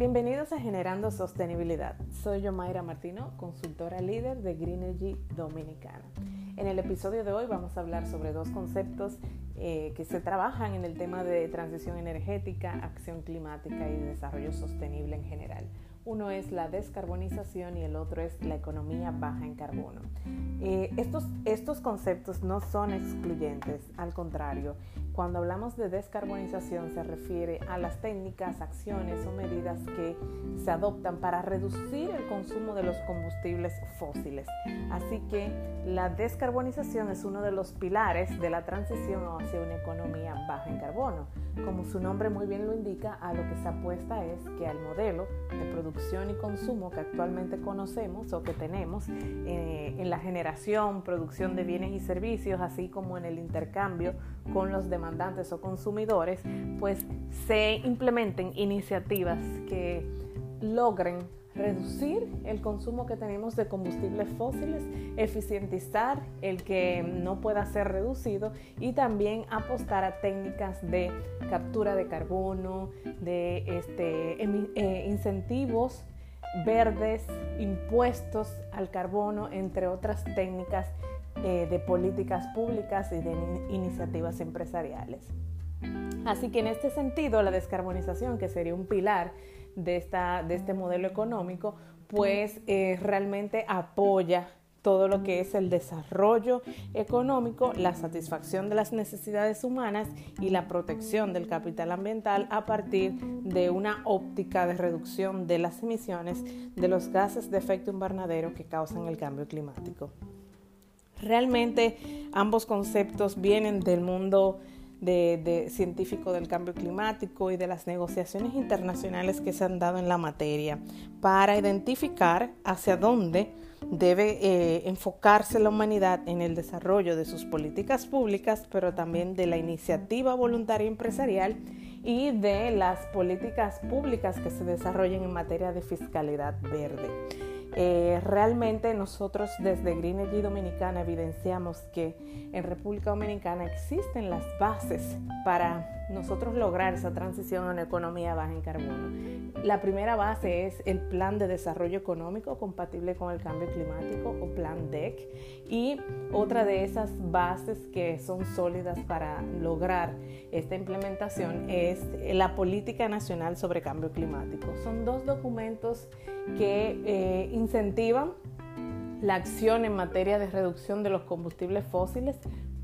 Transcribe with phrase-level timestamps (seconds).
[0.00, 1.94] Bienvenidos a Generando Sostenibilidad.
[2.22, 6.06] Soy yo Mayra Martino, consultora líder de Green Energy Dominicana.
[6.56, 9.18] En el episodio de hoy vamos a hablar sobre dos conceptos
[9.56, 15.16] eh, que se trabajan en el tema de transición energética, acción climática y desarrollo sostenible
[15.16, 15.66] en general.
[16.04, 20.00] Uno es la descarbonización y el otro es la economía baja en carbono.
[20.60, 24.76] Eh, estos, estos conceptos no son excluyentes, al contrario,
[25.12, 30.16] cuando hablamos de descarbonización se refiere a las técnicas, acciones o medidas que
[30.64, 34.46] se adoptan para reducir el consumo de los combustibles fósiles.
[34.90, 35.52] Así que
[35.84, 40.78] la descarbonización es uno de los pilares de la transición hacia una economía baja en
[40.78, 41.26] carbono.
[41.64, 44.80] Como su nombre muy bien lo indica, a lo que se apuesta es que al
[44.80, 51.02] modelo de producción y consumo que actualmente conocemos o que tenemos eh, en la generación,
[51.02, 54.14] producción de bienes y servicios, así como en el intercambio
[54.52, 56.40] con los demandantes o consumidores,
[56.78, 57.04] pues
[57.46, 60.06] se implementen iniciativas que
[60.60, 61.18] logren
[61.54, 64.82] reducir el consumo que tenemos de combustibles fósiles,
[65.16, 71.10] eficientizar el que no pueda ser reducido y también apostar a técnicas de
[71.48, 72.90] captura de carbono,
[73.20, 76.04] de este, eh, incentivos
[76.64, 77.26] verdes,
[77.58, 80.88] impuestos al carbono, entre otras técnicas
[81.44, 83.32] eh, de políticas públicas y de
[83.70, 85.26] iniciativas empresariales.
[86.24, 89.32] Así que en este sentido, la descarbonización, que sería un pilar
[89.76, 91.76] de, esta, de este modelo económico,
[92.08, 94.48] pues eh, realmente apoya
[94.82, 96.62] todo lo que es el desarrollo
[96.94, 100.08] económico, la satisfacción de las necesidades humanas
[100.40, 105.82] y la protección del capital ambiental a partir de una óptica de reducción de las
[105.82, 106.42] emisiones
[106.74, 110.10] de los gases de efecto invernadero que causan el cambio climático.
[111.20, 111.98] Realmente
[112.32, 114.60] ambos conceptos vienen del mundo
[115.00, 120.08] de, científico del cambio climático y de las negociaciones internacionales que se han dado en
[120.08, 120.78] la materia
[121.20, 123.50] para identificar hacia dónde
[123.90, 129.46] debe eh, enfocarse la humanidad en el desarrollo de sus políticas públicas, pero también de
[129.46, 131.56] la iniciativa voluntaria empresarial
[132.04, 137.49] y de las políticas públicas que se desarrollen en materia de fiscalidad verde.
[137.76, 142.16] Eh, realmente nosotros desde Green Energy Dominicana evidenciamos que
[142.52, 148.52] en República Dominicana existen las bases para nosotros lograr esa transición a una economía baja
[148.52, 149.10] en carbono.
[149.62, 154.46] La primera base es el Plan de Desarrollo Económico compatible con el cambio climático o
[154.54, 155.28] Plan DEC
[155.68, 156.00] y
[156.32, 160.14] otra de esas bases que son sólidas para lograr
[160.50, 162.00] esta implementación es
[162.34, 164.74] la Política Nacional sobre Cambio Climático.
[164.82, 166.08] Son dos documentos
[166.56, 168.32] que eh, incentivan
[169.20, 172.38] la acción en materia de reducción de los combustibles fósiles,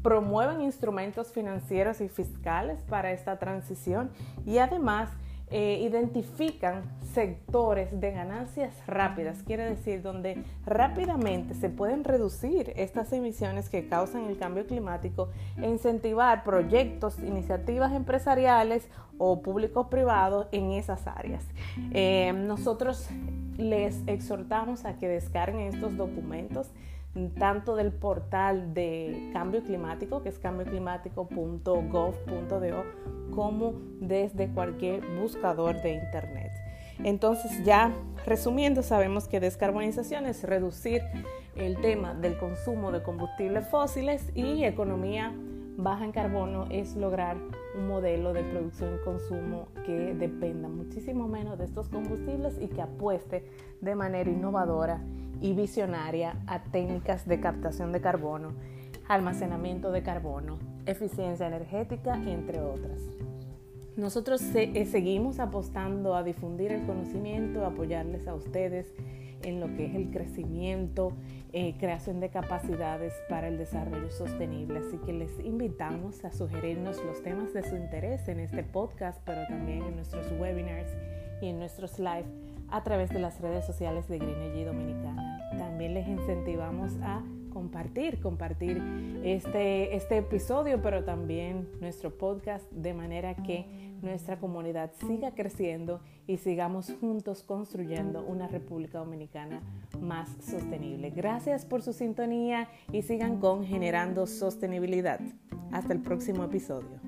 [0.07, 4.11] promueven instrumentos financieros y fiscales para esta transición
[4.47, 5.11] y además
[5.51, 13.69] eh, identifican sectores de ganancias rápidas, quiere decir donde rápidamente se pueden reducir estas emisiones
[13.69, 15.29] que causan el cambio climático
[15.61, 21.43] e incentivar proyectos, iniciativas empresariales o públicos privados en esas áreas.
[21.91, 23.09] Eh, nosotros
[23.59, 26.71] les exhortamos a que descarguen estos documentos
[27.39, 32.85] tanto del portal de cambio climático, que es cambioclimático.gov.do,
[33.35, 36.53] como desde cualquier buscador de Internet.
[37.05, 37.93] Entonces ya
[38.25, 41.03] resumiendo, sabemos que descarbonización es reducir
[41.55, 45.35] el tema del consumo de combustibles fósiles y economía
[45.77, 47.37] baja en carbono es lograr
[47.77, 52.83] un modelo de producción y consumo que dependa muchísimo menos de estos combustibles y que
[52.83, 53.45] apueste
[53.81, 55.01] de manera innovadora
[55.41, 58.55] y visionaria a técnicas de captación de carbono,
[59.09, 63.01] almacenamiento de carbono, eficiencia energética, entre otras.
[63.97, 68.93] Nosotros eh, seguimos apostando a difundir el conocimiento, a apoyarles a ustedes
[69.43, 71.13] en lo que es el crecimiento,
[71.53, 74.81] eh, creación de capacidades para el desarrollo sostenible.
[74.81, 79.47] Así que les invitamos a sugerirnos los temas de su interés en este podcast, pero
[79.47, 80.91] también en nuestros webinars
[81.41, 82.27] y en nuestros live
[82.69, 85.41] a través de las redes sociales de Green Energy Dominicana.
[85.57, 87.23] También les incentivamos a
[87.57, 88.83] compartir, compartir
[89.25, 93.65] este, este episodio, pero también nuestro podcast, de manera que
[94.03, 99.63] nuestra comunidad siga creciendo y sigamos juntos construyendo una República Dominicana
[99.99, 101.09] más sostenible.
[101.09, 105.19] Gracias por su sintonía y sigan con Generando Sostenibilidad.
[105.73, 107.06] Hasta el próximo episodio.